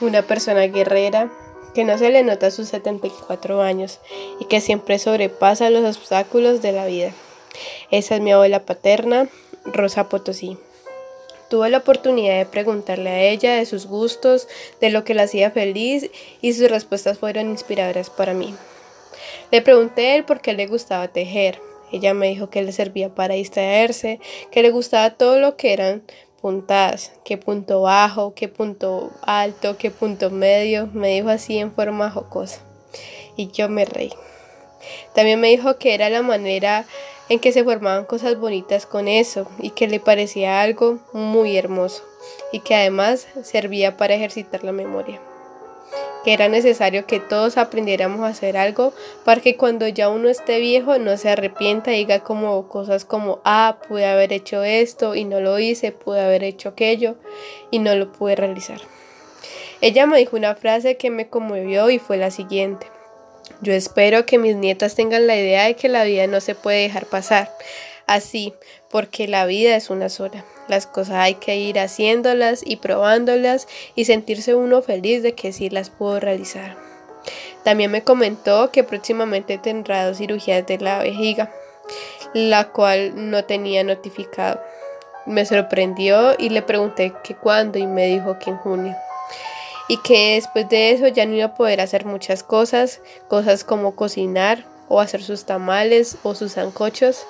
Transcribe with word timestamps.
una 0.00 0.22
persona 0.22 0.66
guerrera 0.66 1.30
que 1.74 1.84
no 1.84 1.98
se 1.98 2.10
le 2.10 2.22
nota 2.22 2.50
sus 2.50 2.68
74 2.68 3.62
años 3.62 4.00
y 4.38 4.44
que 4.46 4.60
siempre 4.60 4.98
sobrepasa 4.98 5.70
los 5.70 5.96
obstáculos 5.96 6.62
de 6.62 6.72
la 6.72 6.86
vida. 6.86 7.12
Esa 7.90 8.16
es 8.16 8.20
mi 8.20 8.32
abuela 8.32 8.60
paterna, 8.64 9.28
Rosa 9.64 10.08
Potosí. 10.08 10.56
Tuve 11.50 11.68
la 11.70 11.78
oportunidad 11.78 12.38
de 12.38 12.46
preguntarle 12.46 13.10
a 13.10 13.22
ella 13.22 13.56
de 13.56 13.66
sus 13.66 13.86
gustos, 13.86 14.48
de 14.80 14.90
lo 14.90 15.04
que 15.04 15.14
la 15.14 15.24
hacía 15.24 15.50
feliz 15.50 16.10
y 16.40 16.52
sus 16.52 16.70
respuestas 16.70 17.18
fueron 17.18 17.50
inspiradoras 17.50 18.10
para 18.10 18.34
mí. 18.34 18.54
Le 19.50 19.62
pregunté 19.62 20.08
a 20.08 20.16
él 20.16 20.24
por 20.24 20.40
qué 20.40 20.52
le 20.54 20.66
gustaba 20.66 21.08
tejer. 21.08 21.60
Ella 21.92 22.14
me 22.14 22.28
dijo 22.28 22.50
que 22.50 22.62
le 22.62 22.72
servía 22.72 23.08
para 23.14 23.34
distraerse, 23.34 24.18
que 24.50 24.62
le 24.62 24.70
gustaba 24.70 25.10
todo 25.10 25.38
lo 25.38 25.56
que 25.56 25.72
eran 25.72 26.02
puntadas, 26.44 27.10
qué 27.24 27.38
punto 27.38 27.80
bajo, 27.80 28.34
qué 28.34 28.48
punto 28.48 29.10
alto, 29.22 29.78
qué 29.78 29.90
punto 29.90 30.28
medio, 30.28 30.90
me 30.92 31.08
dijo 31.08 31.30
así 31.30 31.56
en 31.56 31.72
forma 31.72 32.10
jocosa. 32.10 32.60
Y 33.34 33.50
yo 33.50 33.70
me 33.70 33.86
reí. 33.86 34.12
También 35.14 35.40
me 35.40 35.48
dijo 35.48 35.78
que 35.78 35.94
era 35.94 36.10
la 36.10 36.20
manera 36.20 36.84
en 37.30 37.38
que 37.38 37.50
se 37.50 37.64
formaban 37.64 38.04
cosas 38.04 38.38
bonitas 38.38 38.84
con 38.84 39.08
eso 39.08 39.46
y 39.58 39.70
que 39.70 39.88
le 39.88 40.00
parecía 40.00 40.60
algo 40.60 40.98
muy 41.14 41.56
hermoso 41.56 42.02
y 42.52 42.60
que 42.60 42.74
además 42.74 43.26
servía 43.42 43.96
para 43.96 44.12
ejercitar 44.12 44.64
la 44.64 44.72
memoria 44.72 45.22
que 46.24 46.32
era 46.32 46.48
necesario 46.48 47.06
que 47.06 47.20
todos 47.20 47.58
aprendiéramos 47.58 48.20
a 48.20 48.28
hacer 48.28 48.56
algo 48.56 48.94
para 49.24 49.40
que 49.40 49.56
cuando 49.56 49.86
ya 49.86 50.08
uno 50.08 50.28
esté 50.28 50.58
viejo 50.58 50.98
no 50.98 51.16
se 51.16 51.28
arrepienta 51.28 51.92
y 51.92 51.98
diga 51.98 52.20
como 52.20 52.66
cosas 52.68 53.04
como, 53.04 53.40
ah, 53.44 53.78
pude 53.86 54.06
haber 54.06 54.32
hecho 54.32 54.64
esto 54.64 55.14
y 55.14 55.24
no 55.24 55.40
lo 55.40 55.58
hice, 55.58 55.92
pude 55.92 56.20
haber 56.20 56.42
hecho 56.42 56.70
aquello 56.70 57.16
y 57.70 57.78
no 57.78 57.94
lo 57.94 58.10
pude 58.10 58.36
realizar. 58.36 58.80
Ella 59.80 60.06
me 60.06 60.18
dijo 60.18 60.36
una 60.36 60.54
frase 60.54 60.96
que 60.96 61.10
me 61.10 61.28
conmovió 61.28 61.90
y 61.90 61.98
fue 61.98 62.16
la 62.16 62.30
siguiente. 62.30 62.86
Yo 63.60 63.74
espero 63.74 64.24
que 64.24 64.38
mis 64.38 64.56
nietas 64.56 64.94
tengan 64.94 65.26
la 65.26 65.36
idea 65.36 65.64
de 65.64 65.76
que 65.76 65.88
la 65.88 66.04
vida 66.04 66.26
no 66.26 66.40
se 66.40 66.54
puede 66.54 66.82
dejar 66.82 67.06
pasar 67.06 67.50
así, 68.06 68.54
porque 68.90 69.28
la 69.28 69.44
vida 69.44 69.76
es 69.76 69.90
una 69.90 70.08
sola. 70.08 70.44
Las 70.68 70.86
cosas 70.86 71.16
hay 71.16 71.34
que 71.34 71.56
ir 71.56 71.78
haciéndolas 71.78 72.62
y 72.64 72.76
probándolas 72.76 73.68
y 73.94 74.06
sentirse 74.06 74.54
uno 74.54 74.82
feliz 74.82 75.22
de 75.22 75.34
que 75.34 75.52
sí 75.52 75.68
las 75.70 75.90
puedo 75.90 76.20
realizar. 76.20 76.76
También 77.64 77.90
me 77.90 78.02
comentó 78.02 78.70
que 78.70 78.84
próximamente 78.84 79.58
tendrá 79.58 80.06
dos 80.06 80.18
cirugías 80.18 80.66
de 80.66 80.78
la 80.78 80.98
vejiga, 80.98 81.50
la 82.34 82.68
cual 82.70 83.30
no 83.30 83.44
tenía 83.44 83.84
notificado. 83.84 84.60
Me 85.26 85.46
sorprendió 85.46 86.34
y 86.38 86.50
le 86.50 86.60
pregunté 86.60 87.14
que 87.22 87.34
cuándo 87.34 87.78
y 87.78 87.86
me 87.86 88.06
dijo 88.06 88.38
que 88.38 88.50
en 88.50 88.58
junio. 88.58 88.96
Y 89.88 89.98
que 89.98 90.34
después 90.34 90.68
de 90.68 90.92
eso 90.92 91.08
ya 91.08 91.26
no 91.26 91.34
iba 91.34 91.46
a 91.46 91.54
poder 91.54 91.80
hacer 91.80 92.04
muchas 92.04 92.42
cosas, 92.42 93.00
cosas 93.28 93.64
como 93.64 93.94
cocinar, 93.94 94.64
o 94.88 95.00
hacer 95.00 95.22
sus 95.22 95.44
tamales 95.44 96.16
o 96.22 96.34
sus 96.34 96.54
zancochos. 96.54 97.26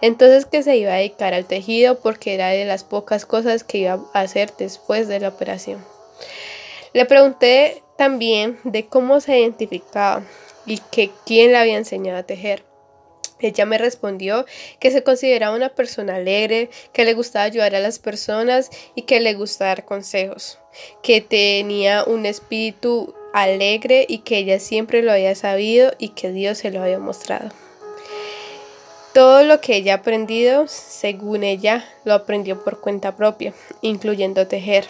Entonces 0.00 0.46
que 0.46 0.62
se 0.62 0.76
iba 0.76 0.92
a 0.92 0.96
dedicar 0.96 1.34
al 1.34 1.46
tejido 1.46 1.98
porque 2.00 2.34
era 2.34 2.48
de 2.48 2.64
las 2.64 2.84
pocas 2.84 3.26
cosas 3.26 3.64
que 3.64 3.78
iba 3.78 4.00
a 4.12 4.20
hacer 4.20 4.52
después 4.58 5.08
de 5.08 5.20
la 5.20 5.28
operación. 5.28 5.84
Le 6.92 7.04
pregunté 7.04 7.82
también 7.96 8.58
de 8.64 8.86
cómo 8.86 9.20
se 9.20 9.38
identificaba 9.38 10.22
y 10.66 10.78
que 10.90 11.10
quién 11.26 11.52
le 11.52 11.58
había 11.58 11.76
enseñado 11.76 12.18
a 12.18 12.22
tejer. 12.22 12.64
Ella 13.40 13.66
me 13.66 13.78
respondió 13.78 14.46
que 14.80 14.90
se 14.90 15.02
consideraba 15.02 15.54
una 15.54 15.68
persona 15.68 16.16
alegre, 16.16 16.70
que 16.92 17.04
le 17.04 17.14
gustaba 17.14 17.44
ayudar 17.44 17.74
a 17.74 17.80
las 17.80 17.98
personas 17.98 18.70
y 18.94 19.02
que 19.02 19.20
le 19.20 19.34
gustaba 19.34 19.68
dar 19.68 19.84
consejos, 19.84 20.58
que 21.02 21.20
tenía 21.20 22.04
un 22.04 22.26
espíritu 22.26 23.14
alegre 23.42 24.06
y 24.08 24.18
que 24.18 24.38
ella 24.38 24.58
siempre 24.60 25.02
lo 25.02 25.12
había 25.12 25.34
sabido 25.34 25.92
y 25.98 26.10
que 26.10 26.32
Dios 26.32 26.58
se 26.58 26.70
lo 26.70 26.82
había 26.82 26.98
mostrado. 26.98 27.50
Todo 29.14 29.42
lo 29.42 29.60
que 29.60 29.76
ella 29.76 29.94
ha 29.94 29.96
aprendido, 29.96 30.66
según 30.68 31.42
ella, 31.42 31.84
lo 32.04 32.14
aprendió 32.14 32.62
por 32.62 32.80
cuenta 32.80 33.16
propia, 33.16 33.52
incluyendo 33.80 34.46
tejer. 34.46 34.86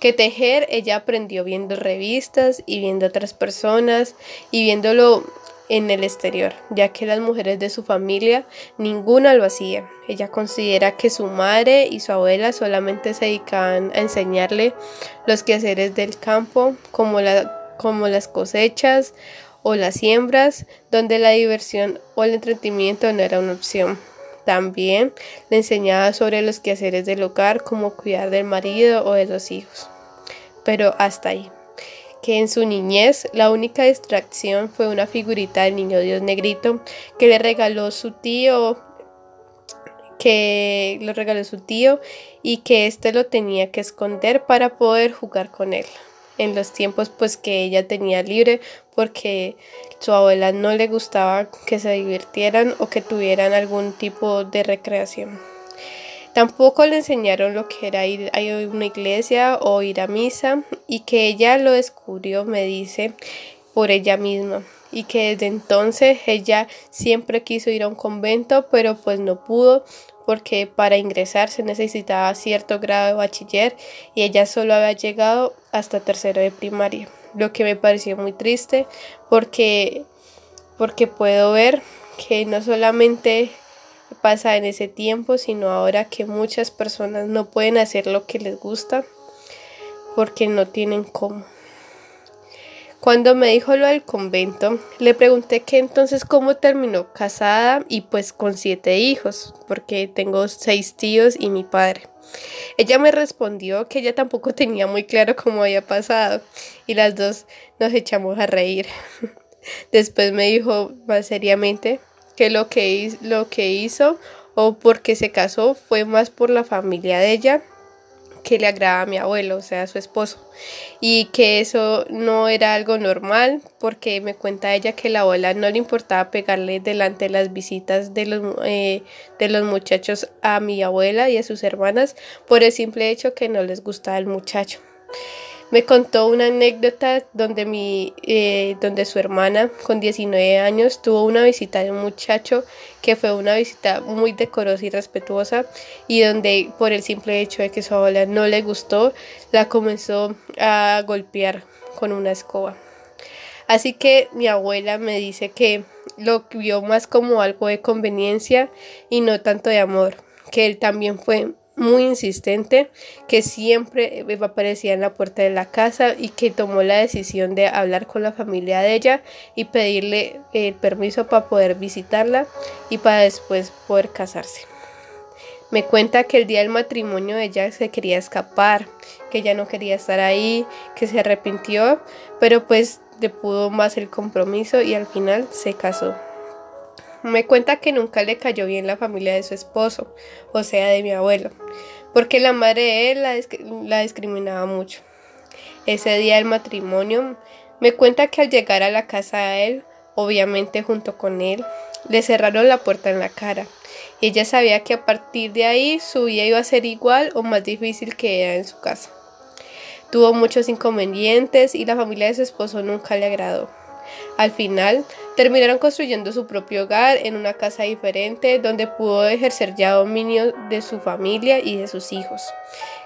Que 0.00 0.12
tejer 0.12 0.66
ella 0.70 0.96
aprendió 0.96 1.44
viendo 1.44 1.76
revistas 1.76 2.62
y 2.66 2.80
viendo 2.80 3.06
otras 3.06 3.34
personas 3.34 4.14
y 4.50 4.62
viéndolo 4.62 5.24
en 5.68 5.90
el 5.90 6.04
exterior, 6.04 6.52
ya 6.70 6.88
que 6.88 7.06
las 7.06 7.20
mujeres 7.20 7.58
de 7.58 7.70
su 7.70 7.82
familia 7.82 8.44
ninguna 8.78 9.34
lo 9.34 9.44
hacía. 9.44 9.88
Ella 10.08 10.28
considera 10.28 10.96
que 10.96 11.08
su 11.08 11.26
madre 11.26 11.88
y 11.90 12.00
su 12.00 12.12
abuela 12.12 12.52
solamente 12.52 13.14
se 13.14 13.26
dedicaban 13.26 13.90
a 13.94 14.00
enseñarle 14.00 14.74
los 15.26 15.42
quehaceres 15.42 15.94
del 15.94 16.18
campo, 16.18 16.74
como, 16.90 17.20
la, 17.20 17.61
como 17.82 18.08
las 18.08 18.28
cosechas 18.28 19.12
o 19.62 19.74
las 19.74 19.96
siembras, 19.96 20.66
donde 20.90 21.18
la 21.18 21.30
diversión 21.30 22.00
o 22.14 22.24
el 22.24 22.34
entretenimiento 22.34 23.12
no 23.12 23.22
era 23.22 23.40
una 23.40 23.52
opción. 23.52 23.98
También 24.44 25.12
le 25.50 25.58
enseñaba 25.58 26.12
sobre 26.12 26.42
los 26.42 26.60
quehaceres 26.60 27.04
del 27.06 27.22
hogar, 27.22 27.62
como 27.62 27.94
cuidar 27.94 28.30
del 28.30 28.44
marido 28.44 29.04
o 29.04 29.12
de 29.12 29.26
los 29.26 29.50
hijos. 29.50 29.88
Pero 30.64 30.94
hasta 30.98 31.30
ahí 31.30 31.50
que 32.22 32.38
en 32.38 32.48
su 32.48 32.64
niñez 32.64 33.26
la 33.32 33.50
única 33.50 33.82
distracción 33.82 34.70
fue 34.70 34.86
una 34.86 35.08
figurita 35.08 35.64
del 35.64 35.74
niño 35.74 35.98
Dios 35.98 36.22
negrito 36.22 36.80
que 37.18 37.26
le 37.26 37.38
regaló 37.38 37.90
su 37.90 38.12
tío 38.12 38.80
que 40.20 40.98
lo 41.02 41.12
regaló 41.14 41.42
su 41.42 41.58
tío 41.58 42.00
y 42.42 42.58
que 42.58 42.86
éste 42.86 43.12
lo 43.12 43.26
tenía 43.26 43.72
que 43.72 43.80
esconder 43.80 44.44
para 44.46 44.78
poder 44.78 45.10
jugar 45.10 45.50
con 45.50 45.72
él 45.72 45.86
en 46.38 46.54
los 46.54 46.72
tiempos 46.72 47.10
pues 47.10 47.36
que 47.36 47.62
ella 47.64 47.86
tenía 47.86 48.22
libre 48.22 48.60
porque 48.94 49.56
su 49.98 50.12
abuela 50.12 50.52
no 50.52 50.72
le 50.74 50.88
gustaba 50.88 51.48
que 51.66 51.78
se 51.78 51.90
divirtieran 51.92 52.74
o 52.78 52.88
que 52.88 53.00
tuvieran 53.00 53.52
algún 53.52 53.92
tipo 53.92 54.44
de 54.44 54.62
recreación. 54.62 55.40
Tampoco 56.34 56.86
le 56.86 56.96
enseñaron 56.96 57.54
lo 57.54 57.68
que 57.68 57.86
era 57.86 58.06
ir 58.06 58.30
a 58.32 58.40
una 58.66 58.86
iglesia 58.86 59.58
o 59.60 59.82
ir 59.82 60.00
a 60.00 60.06
misa 60.06 60.62
y 60.86 61.00
que 61.00 61.26
ella 61.26 61.58
lo 61.58 61.72
descubrió, 61.72 62.44
me 62.44 62.64
dice, 62.64 63.12
por 63.74 63.90
ella 63.90 64.16
misma 64.16 64.62
y 64.92 65.04
que 65.04 65.30
desde 65.30 65.46
entonces 65.46 66.18
ella 66.26 66.68
siempre 66.90 67.42
quiso 67.42 67.70
ir 67.70 67.82
a 67.82 67.88
un 67.88 67.94
convento, 67.94 68.66
pero 68.70 68.96
pues 68.96 69.18
no 69.18 69.44
pudo 69.44 69.84
porque 70.24 70.68
para 70.68 70.96
ingresar 70.96 71.48
se 71.48 71.64
necesitaba 71.64 72.32
cierto 72.34 72.78
grado 72.78 73.08
de 73.08 73.14
bachiller 73.14 73.76
y 74.14 74.22
ella 74.22 74.46
solo 74.46 74.74
había 74.74 74.92
llegado 74.92 75.54
hasta 75.72 75.98
tercero 75.98 76.40
de 76.40 76.52
primaria, 76.52 77.08
lo 77.34 77.52
que 77.52 77.64
me 77.64 77.74
pareció 77.74 78.16
muy 78.16 78.32
triste 78.32 78.86
porque 79.28 80.04
porque 80.78 81.06
puedo 81.06 81.52
ver 81.52 81.82
que 82.28 82.44
no 82.44 82.62
solamente 82.62 83.50
pasa 84.20 84.56
en 84.56 84.64
ese 84.64 84.88
tiempo, 84.88 85.38
sino 85.38 85.70
ahora 85.70 86.04
que 86.04 86.26
muchas 86.26 86.70
personas 86.70 87.28
no 87.28 87.46
pueden 87.46 87.78
hacer 87.78 88.06
lo 88.06 88.26
que 88.26 88.38
les 88.38 88.58
gusta 88.58 89.04
porque 90.14 90.46
no 90.46 90.68
tienen 90.68 91.04
cómo. 91.04 91.44
Cuando 93.02 93.34
me 93.34 93.48
dijo 93.48 93.74
lo 93.74 93.88
del 93.88 94.04
convento, 94.04 94.78
le 95.00 95.12
pregunté 95.14 95.58
que 95.58 95.78
entonces 95.78 96.24
cómo 96.24 96.54
terminó 96.54 97.12
casada 97.12 97.84
y 97.88 98.02
pues 98.02 98.32
con 98.32 98.56
siete 98.56 98.98
hijos, 98.98 99.56
porque 99.66 100.06
tengo 100.06 100.46
seis 100.46 100.94
tíos 100.94 101.34
y 101.36 101.50
mi 101.50 101.64
padre. 101.64 102.02
Ella 102.78 103.00
me 103.00 103.10
respondió 103.10 103.88
que 103.88 103.98
ella 103.98 104.14
tampoco 104.14 104.54
tenía 104.54 104.86
muy 104.86 105.02
claro 105.02 105.34
cómo 105.34 105.64
había 105.64 105.82
pasado 105.82 106.42
y 106.86 106.94
las 106.94 107.16
dos 107.16 107.46
nos 107.80 107.92
echamos 107.92 108.38
a 108.38 108.46
reír. 108.46 108.86
Después 109.90 110.30
me 110.30 110.46
dijo 110.46 110.92
más 111.08 111.26
seriamente 111.26 111.98
que 112.36 112.50
lo 112.50 112.68
que, 112.68 113.16
hizo 113.72 114.16
o 114.54 114.78
porque 114.78 115.16
se 115.16 115.32
casó 115.32 115.74
fue 115.74 116.04
más 116.04 116.30
por 116.30 116.50
la 116.50 116.62
familia 116.62 117.18
de 117.18 117.32
ella 117.32 117.62
que 118.42 118.58
le 118.58 118.66
agrada 118.66 119.02
a 119.02 119.06
mi 119.06 119.18
abuelo, 119.18 119.56
o 119.56 119.62
sea, 119.62 119.82
a 119.82 119.86
su 119.86 119.98
esposo, 119.98 120.38
y 121.00 121.26
que 121.26 121.60
eso 121.60 122.04
no 122.10 122.48
era 122.48 122.74
algo 122.74 122.98
normal, 122.98 123.62
porque 123.78 124.20
me 124.20 124.34
cuenta 124.34 124.74
ella 124.74 124.92
que 124.92 125.08
la 125.08 125.20
abuela 125.20 125.54
no 125.54 125.70
le 125.70 125.78
importaba 125.78 126.30
pegarle 126.30 126.80
delante 126.80 127.26
de 127.26 127.30
las 127.30 127.52
visitas 127.52 128.14
de 128.14 128.26
los, 128.26 128.56
eh, 128.64 129.02
de 129.38 129.48
los 129.48 129.64
muchachos 129.64 130.28
a 130.42 130.60
mi 130.60 130.82
abuela 130.82 131.28
y 131.30 131.38
a 131.38 131.42
sus 131.42 131.62
hermanas 131.62 132.16
por 132.46 132.62
el 132.62 132.72
simple 132.72 133.10
hecho 133.10 133.34
que 133.34 133.48
no 133.48 133.62
les 133.62 133.82
gustaba 133.82 134.18
el 134.18 134.26
muchacho. 134.26 134.80
Me 135.72 135.86
contó 135.86 136.26
una 136.26 136.48
anécdota 136.48 137.24
donde, 137.32 137.64
mi, 137.64 138.12
eh, 138.24 138.76
donde 138.82 139.06
su 139.06 139.18
hermana 139.18 139.70
con 139.84 140.00
19 140.00 140.58
años 140.58 141.00
tuvo 141.00 141.24
una 141.24 141.42
visita 141.44 141.82
de 141.82 141.90
un 141.90 142.02
muchacho 142.02 142.62
que 143.00 143.16
fue 143.16 143.32
una 143.32 143.54
visita 143.54 144.02
muy 144.02 144.32
decorosa 144.32 144.84
y 144.84 144.90
respetuosa 144.90 145.64
y 146.08 146.20
donde 146.20 146.70
por 146.78 146.92
el 146.92 147.02
simple 147.02 147.40
hecho 147.40 147.62
de 147.62 147.70
que 147.70 147.80
su 147.80 147.94
abuela 147.94 148.26
no 148.26 148.46
le 148.46 148.60
gustó, 148.60 149.14
la 149.50 149.70
comenzó 149.70 150.36
a 150.58 151.02
golpear 151.06 151.64
con 151.98 152.12
una 152.12 152.32
escoba. 152.32 152.76
Así 153.66 153.94
que 153.94 154.28
mi 154.34 154.48
abuela 154.48 154.98
me 154.98 155.18
dice 155.20 155.48
que 155.48 155.84
lo 156.18 156.44
vio 156.50 156.82
más 156.82 157.06
como 157.06 157.40
algo 157.40 157.68
de 157.68 157.80
conveniencia 157.80 158.68
y 159.08 159.22
no 159.22 159.40
tanto 159.40 159.70
de 159.70 159.78
amor, 159.78 160.16
que 160.50 160.66
él 160.66 160.76
también 160.76 161.18
fue 161.18 161.54
muy 161.82 162.04
insistente 162.04 162.90
que 163.28 163.42
siempre 163.42 164.24
aparecía 164.40 164.94
en 164.94 165.00
la 165.00 165.14
puerta 165.14 165.42
de 165.42 165.50
la 165.50 165.66
casa 165.66 166.14
y 166.16 166.30
que 166.30 166.50
tomó 166.50 166.82
la 166.82 166.96
decisión 166.96 167.54
de 167.54 167.66
hablar 167.66 168.06
con 168.06 168.22
la 168.22 168.32
familia 168.32 168.80
de 168.80 168.94
ella 168.94 169.22
y 169.54 169.66
pedirle 169.66 170.40
el 170.54 170.74
permiso 170.74 171.26
para 171.26 171.48
poder 171.48 171.74
visitarla 171.74 172.46
y 172.88 172.98
para 172.98 173.18
después 173.18 173.72
poder 173.86 174.10
casarse. 174.10 174.62
Me 175.70 175.84
cuenta 175.84 176.24
que 176.24 176.36
el 176.36 176.46
día 176.46 176.60
del 176.60 176.68
matrimonio 176.68 177.38
ella 177.38 177.72
se 177.72 177.88
quería 177.88 178.18
escapar, 178.18 178.86
que 179.30 179.38
ella 179.38 179.54
no 179.54 179.66
quería 179.66 179.94
estar 179.94 180.20
ahí, 180.20 180.66
que 180.94 181.06
se 181.06 181.18
arrepintió, 181.18 182.00
pero 182.40 182.66
pues 182.66 183.00
le 183.20 183.30
pudo 183.30 183.70
más 183.70 183.96
el 183.96 184.10
compromiso 184.10 184.82
y 184.82 184.94
al 184.94 185.06
final 185.06 185.48
se 185.50 185.72
casó. 185.72 186.14
Me 187.22 187.46
cuenta 187.46 187.76
que 187.76 187.92
nunca 187.92 188.22
le 188.24 188.36
cayó 188.36 188.66
bien 188.66 188.86
la 188.86 188.96
familia 188.96 189.34
de 189.34 189.44
su 189.44 189.54
esposo, 189.54 190.14
o 190.52 190.64
sea, 190.64 190.88
de 190.88 191.02
mi 191.02 191.12
abuelo, 191.12 191.50
porque 192.12 192.40
la 192.40 192.52
madre 192.52 192.82
de 192.82 193.10
él 193.12 193.22
la, 193.88 194.00
discriminaba 194.00 194.66
mucho. 194.66 195.00
Ese 195.86 196.18
día 196.18 196.36
del 196.36 196.44
matrimonio, 196.46 197.36
me 197.80 197.92
cuenta 197.92 198.26
que 198.26 198.42
al 198.42 198.50
llegar 198.50 198.82
a 198.82 198.90
la 198.90 199.06
casa 199.06 199.38
de 199.38 199.66
él, 199.66 199.84
obviamente 200.16 200.82
junto 200.82 201.16
con 201.16 201.40
él, 201.40 201.64
le 202.08 202.22
cerraron 202.22 202.68
la 202.68 202.78
puerta 202.78 203.10
en 203.10 203.20
la 203.20 203.28
cara. 203.28 203.66
Ella 204.20 204.44
sabía 204.44 204.80
que 204.80 204.94
a 204.94 205.04
partir 205.04 205.52
de 205.52 205.64
ahí 205.64 206.00
su 206.00 206.24
vida 206.24 206.44
iba 206.44 206.58
a 206.58 206.64
ser 206.64 206.84
igual 206.84 207.30
o 207.34 207.42
más 207.42 207.62
difícil 207.62 208.16
que 208.16 208.42
ella 208.42 208.56
en 208.56 208.64
su 208.64 208.80
casa. 208.80 209.10
Tuvo 210.10 210.34
muchos 210.34 210.68
inconvenientes 210.68 211.74
y 211.74 211.84
la 211.84 211.96
familia 211.96 212.26
de 212.26 212.34
su 212.34 212.42
esposo 212.42 212.82
nunca 212.82 213.16
le 213.16 213.26
agradó. 213.26 213.70
Al 214.36 214.50
final, 214.50 215.04
terminaron 215.36 215.78
construyendo 215.78 216.32
su 216.32 216.46
propio 216.46 216.84
hogar 216.84 217.18
en 217.18 217.36
una 217.36 217.54
casa 217.54 217.84
diferente 217.84 218.58
donde 218.58 218.86
pudo 218.86 219.28
ejercer 219.28 219.74
ya 219.74 219.92
dominio 219.92 220.52
de 220.68 220.82
su 220.82 221.00
familia 221.00 221.58
y 221.58 221.76
de 221.76 221.88
sus 221.88 222.12
hijos. 222.12 222.42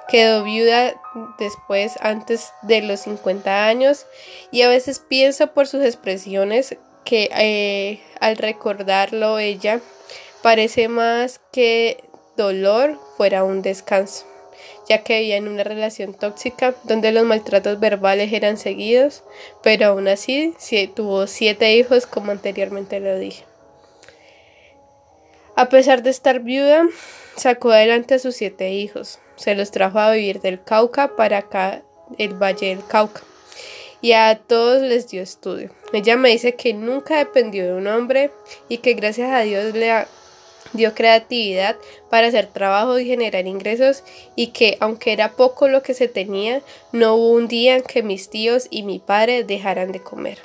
Quedó 0.09 0.45
viuda 0.45 0.95
después, 1.39 1.95
antes 2.01 2.53
de 2.63 2.83
los 2.83 3.01
50 3.01 3.67
años, 3.67 4.07
y 4.53 4.63
a 4.63 4.69
veces 4.69 5.01
pienso 5.01 5.49
por 5.49 5.67
sus 5.67 5.85
expresiones 5.85 6.77
que 7.05 7.29
eh, 7.37 8.01
al 8.21 8.37
recordarlo 8.37 9.39
ella 9.39 9.81
parece 10.43 10.89
más 10.89 11.41
que 11.53 12.05
dolor 12.37 12.99
fuera 13.17 13.45
un 13.45 13.63
descanso 13.63 14.27
ya 14.89 15.03
que 15.03 15.21
vivía 15.21 15.37
en 15.37 15.49
una 15.49 15.65
relación 15.65 16.15
tóxica 16.15 16.75
donde 16.85 17.13
los 17.13 17.25
maltratos 17.25 17.81
verbales 17.81 18.33
eran 18.33 18.57
seguidos, 18.57 19.25
pero 19.63 19.87
aún 19.87 20.09
así 20.09 20.55
tuvo 20.95 21.27
siete 21.27 21.75
hijos 21.75 22.07
como 22.07 22.33
anteriormente 22.33 23.01
lo 23.01 23.19
dije. 23.19 23.45
A 25.55 25.71
pesar 25.71 26.03
de 26.03 26.11
estar 26.11 26.41
viuda, 26.41 26.85
sacó 27.35 27.71
adelante 27.71 28.15
a 28.15 28.19
sus 28.19 28.37
siete 28.37 28.73
hijos. 28.73 29.21
Se 29.37 29.55
los 29.55 29.71
trajo 29.71 29.99
a 29.99 30.13
vivir 30.13 30.41
del 30.41 30.63
Cauca 30.63 31.17
para 31.17 31.39
acá, 31.39 31.83
el 32.19 32.35
Valle 32.35 32.69
del 32.69 32.87
Cauca. 32.87 33.23
Y 34.03 34.13
a 34.13 34.39
todos 34.47 34.83
les 34.83 35.09
dio 35.09 35.23
estudio. 35.23 35.71
Ella 35.95 36.17
me 36.19 36.29
dice 36.29 36.55
que 36.57 36.75
nunca 36.75 37.17
dependió 37.17 37.65
de 37.65 37.73
un 37.73 37.87
hombre 37.87 38.31
y 38.69 38.79
que 38.79 38.93
gracias 38.93 39.33
a 39.33 39.41
Dios 39.41 39.75
le 39.75 39.91
dio 40.73 40.95
creatividad 40.95 41.77
para 42.11 42.29
hacer 42.29 42.47
trabajo 42.47 42.99
y 42.99 43.07
generar 43.07 43.47
ingresos 43.47 44.03
y 44.35 44.49
que 44.49 44.77
aunque 44.81 45.13
era 45.13 45.33
poco 45.33 45.69
lo 45.69 45.83
que 45.83 45.95
se 45.95 46.09
tenía, 46.09 46.63
no 46.93 47.15
hubo 47.15 47.31
un 47.31 47.49
día 47.49 47.77
en 47.77 47.83
que 47.83 48.03
mis 48.03 48.31
tíos 48.31 48.69
y 48.71 48.83
mi 48.83 48.99
padre 48.99 49.45
dejaran 49.45 49.93
de 49.93 50.03
comer. 50.03 50.39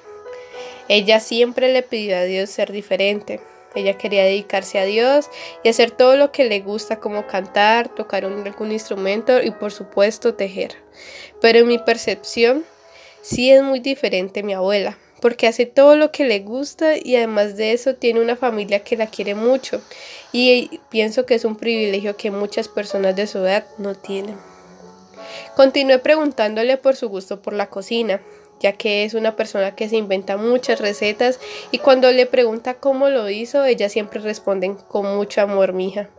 Ella 0.87 1.19
siempre 1.19 1.71
le 1.71 1.83
pidió 1.83 2.17
a 2.17 2.23
Dios 2.23 2.49
ser 2.49 2.71
diferente. 2.71 3.39
Ella 3.73 3.97
quería 3.97 4.25
dedicarse 4.25 4.79
a 4.79 4.85
Dios 4.85 5.29
y 5.63 5.69
hacer 5.69 5.91
todo 5.91 6.17
lo 6.17 6.31
que 6.33 6.43
le 6.43 6.59
gusta 6.59 6.99
como 6.99 7.25
cantar, 7.27 7.87
tocar 7.87 8.25
algún 8.25 8.71
instrumento 8.71 9.41
y 9.41 9.51
por 9.51 9.71
supuesto 9.71 10.33
tejer. 10.33 10.75
Pero 11.39 11.59
en 11.59 11.67
mi 11.67 11.77
percepción 11.77 12.65
sí 13.21 13.49
es 13.49 13.63
muy 13.63 13.79
diferente 13.79 14.43
mi 14.43 14.53
abuela 14.53 14.97
porque 15.21 15.47
hace 15.47 15.65
todo 15.65 15.95
lo 15.95 16.11
que 16.11 16.25
le 16.25 16.39
gusta 16.39 16.97
y 16.97 17.15
además 17.15 17.55
de 17.55 17.71
eso 17.73 17.95
tiene 17.95 18.19
una 18.19 18.35
familia 18.35 18.83
que 18.83 18.97
la 18.97 19.07
quiere 19.07 19.35
mucho 19.35 19.81
y 20.33 20.79
pienso 20.89 21.25
que 21.25 21.35
es 21.35 21.45
un 21.45 21.55
privilegio 21.55 22.17
que 22.17 22.31
muchas 22.31 22.67
personas 22.67 23.15
de 23.15 23.27
su 23.27 23.37
edad 23.39 23.65
no 23.77 23.95
tienen. 23.95 24.35
Continué 25.55 25.99
preguntándole 25.99 26.77
por 26.77 26.95
su 26.95 27.07
gusto 27.07 27.41
por 27.41 27.53
la 27.53 27.69
cocina, 27.69 28.21
ya 28.59 28.73
que 28.73 29.05
es 29.05 29.13
una 29.13 29.35
persona 29.35 29.75
que 29.75 29.89
se 29.89 29.97
inventa 29.97 30.37
muchas 30.37 30.79
recetas 30.79 31.39
y 31.71 31.79
cuando 31.79 32.11
le 32.11 32.25
pregunta 32.25 32.75
cómo 32.75 33.09
lo 33.09 33.29
hizo, 33.29 33.63
ella 33.65 33.89
siempre 33.89 34.19
responde 34.19 34.75
con 34.87 35.15
mucho 35.15 35.41
amor, 35.41 35.73
mija. 35.73 36.09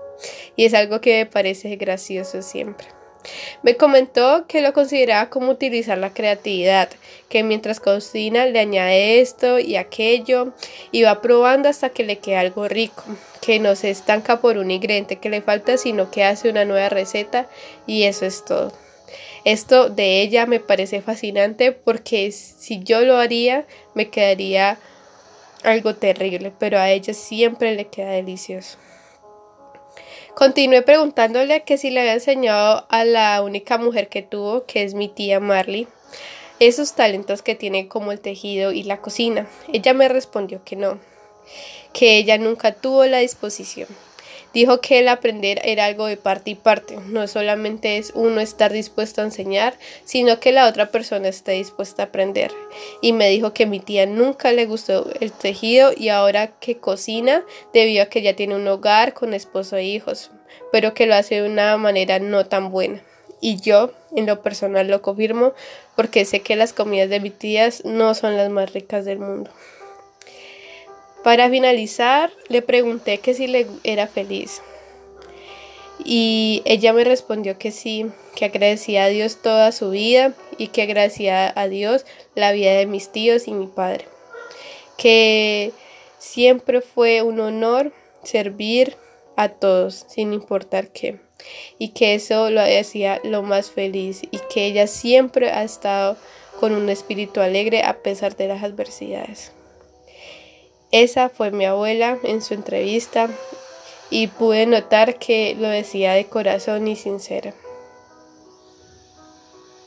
Y 0.55 0.65
es 0.65 0.75
algo 0.75 1.01
que 1.01 1.25
me 1.25 1.27
parece 1.27 1.75
gracioso 1.77 2.43
siempre. 2.43 3.02
Me 3.63 3.77
comentó 3.77 4.47
que 4.47 4.63
lo 4.63 4.73
consideraba 4.73 5.31
como 5.31 5.51
utilizar 5.51 5.99
la 5.99 6.13
creatividad, 6.13 6.89
que 7.29 7.43
mientras 7.43 7.81
cocina 7.81 8.47
le 8.47 8.59
añade 8.59 9.21
esto 9.21 9.59
y 9.59 9.77
aquello 9.77 10.53
y 10.91 11.03
va 11.03 11.21
probando 11.21 11.69
hasta 11.69 11.91
que 11.91 12.05
le 12.05 12.19
quede 12.19 12.37
algo 12.37 12.69
rico, 12.69 13.05
que 13.41 13.59
no 13.59 13.77
se 13.77 13.91
estanca 13.91 14.41
por 14.41 14.59
un 14.59 14.71
ingrediente 14.71 15.17
que 15.17 15.31
le 15.31 15.43
falta, 15.43 15.77
sino 15.77 16.11
que 16.11 16.25
hace 16.25 16.49
una 16.49 16.65
nueva 16.65 16.89
receta 16.89 17.49
y 17.87 18.05
eso 18.05 18.27
es 18.27 18.45
todo. 18.45 18.73
Esto 19.45 19.89
de 19.89 20.23
ella 20.23 20.47
me 20.47 20.61
parece 20.61 21.03
fascinante 21.03 21.73
porque 21.73 22.31
si 22.33 22.83
yo 22.83 23.03
lo 23.03 23.19
haría 23.19 23.67
me 23.95 24.09
quedaría 24.09 24.79
algo 25.65 25.95
terrible, 25.95 26.53
pero 26.59 26.79
a 26.79 26.91
ella 26.91 27.15
siempre 27.15 27.75
le 27.75 27.87
queda 27.87 28.11
delicioso. 28.11 28.79
Continué 30.35 30.81
preguntándole 30.81 31.63
que 31.63 31.77
si 31.77 31.91
le 31.91 32.01
había 32.01 32.15
enseñado 32.15 32.87
a 32.89 33.05
la 33.05 33.43
única 33.43 33.77
mujer 33.77 34.09
que 34.09 34.23
tuvo, 34.23 34.65
que 34.65 34.83
es 34.83 34.95
mi 34.95 35.09
tía 35.09 35.41
Marley, 35.41 35.87
esos 36.59 36.95
talentos 36.95 37.43
que 37.43 37.55
tiene 37.55 37.87
como 37.87 38.13
el 38.13 38.21
tejido 38.21 38.73
y 38.73 38.83
la 38.83 39.01
cocina. 39.01 39.47
Ella 39.73 39.93
me 39.93 40.09
respondió 40.09 40.63
que 40.65 40.75
no, 40.75 40.99
que 41.93 42.17
ella 42.17 42.39
nunca 42.39 42.73
tuvo 42.73 43.05
la 43.05 43.19
disposición. 43.19 43.89
Dijo 44.55 44.81
que 44.81 44.99
el 44.99 45.09
aprender 45.09 45.61
era 45.65 45.87
algo 45.87 46.07
de 46.07 46.17
parte 46.17 46.51
y 46.51 46.55
parte, 46.55 46.99
no 47.07 47.27
solamente 47.27 47.97
es 47.97 48.13
uno 48.15 48.41
estar 48.41 48.73
dispuesto 48.73 49.23
a 49.23 49.25
enseñar, 49.25 49.75
sino 50.05 50.41
que 50.41 50.53
la 50.53 50.69
otra 50.69 50.91
persona 50.91 51.29
esté 51.29 51.53
dispuesta 51.53 52.03
a 52.03 52.07
aprender. 52.07 52.51
Y 53.01 53.13
me 53.15 53.31
dijo 53.31 53.55
que 53.55 53.67
mi 53.67 53.81
tía 53.81 54.05
nunca 54.07 54.53
le 54.53 54.67
gustó 54.67 55.11
el 55.21 55.33
tejido 55.33 55.93
y 55.97 56.11
ahora 56.11 56.49
que 56.49 56.77
cocina, 56.77 57.45
debido 57.73 58.03
a 58.03 58.07
que 58.07 58.23
ya 58.23 58.35
tiene 58.35 58.57
un 58.57 58.69
hogar 58.69 59.15
con 59.15 59.33
esposo 59.33 59.77
e 59.77 59.85
hijos, 59.85 60.31
pero 60.71 60.93
que 60.93 61.07
lo 61.07 61.15
hace 61.15 61.37
de 61.37 61.49
una 61.49 61.77
manera 61.79 62.19
no 62.19 62.45
tan 62.45 62.71
buena. 62.71 63.03
Y 63.41 63.61
yo, 63.61 63.93
en 64.15 64.27
lo 64.27 64.41
personal, 64.41 64.89
lo 64.89 65.03
confirmo 65.03 65.53
porque 65.97 66.25
sé 66.25 66.41
que 66.41 66.57
las 66.57 66.73
comidas 66.73 67.11
de 67.11 67.21
mi 67.21 67.31
tías 67.31 67.85
no 67.85 68.15
son 68.15 68.37
las 68.37 68.51
más 68.51 68.73
ricas 68.73 69.05
del 69.05 69.19
mundo. 69.19 69.51
Para 71.23 71.49
finalizar, 71.49 72.33
le 72.49 72.63
pregunté 72.63 73.19
que 73.19 73.35
si 73.35 73.47
le 73.47 73.67
era 73.85 74.07
feliz. 74.07 74.61
Y 76.05 76.63
ella 76.65 76.93
me 76.93 77.05
respondió 77.05 77.59
que 77.59 77.71
sí, 77.71 78.07
que 78.35 78.47
agradecía 78.47 79.05
a 79.05 79.09
Dios 79.09 79.41
toda 79.41 79.71
su 79.71 79.91
vida 79.91 80.35
y 80.59 80.69
que 80.69 80.83
agradecía 80.83 81.53
a 81.55 81.69
Dios 81.69 82.05
la 82.35 82.51
vida 82.51 82.73
de 82.73 82.87
mis 82.87 83.11
tíos 83.11 83.47
y 83.47 83.53
mi 83.53 83.67
padre. 83.67 84.07
Que 84.97 85.73
siempre 86.19 86.81
fue 86.81 87.23
un 87.23 87.39
honor 87.39 87.93
servir 88.25 88.97
a 89.37 89.49
todos, 89.49 90.07
sin 90.09 90.33
importar 90.33 90.89
qué. 90.89 91.21
Y 91.79 91.89
que 91.89 92.15
eso 92.15 92.51
lo 92.51 92.61
hacía 92.63 93.21
lo 93.23 93.43
más 93.43 93.71
feliz 93.71 94.23
y 94.31 94.39
que 94.53 94.67
ella 94.67 94.87
siempre 94.87 95.51
ha 95.51 95.63
estado 95.63 96.17
con 96.59 96.73
un 96.73 96.89
espíritu 96.89 97.41
alegre 97.41 97.83
a 97.83 98.03
pesar 98.03 98.37
de 98.37 98.49
las 98.49 98.63
adversidades. 98.63 99.53
Esa 100.93 101.31
fue 101.31 101.51
mi 101.51 101.65
abuela 101.65 102.19
en 102.23 102.43
su 102.43 102.53
entrevista 102.53 103.29
y 104.11 104.27
pude 104.27 104.67
notar 104.67 105.19
que 105.19 105.57
lo 105.59 105.69
decía 105.69 106.13
de 106.13 106.27
corazón 106.27 106.87
y 106.87 106.97
sincera. 106.97 107.55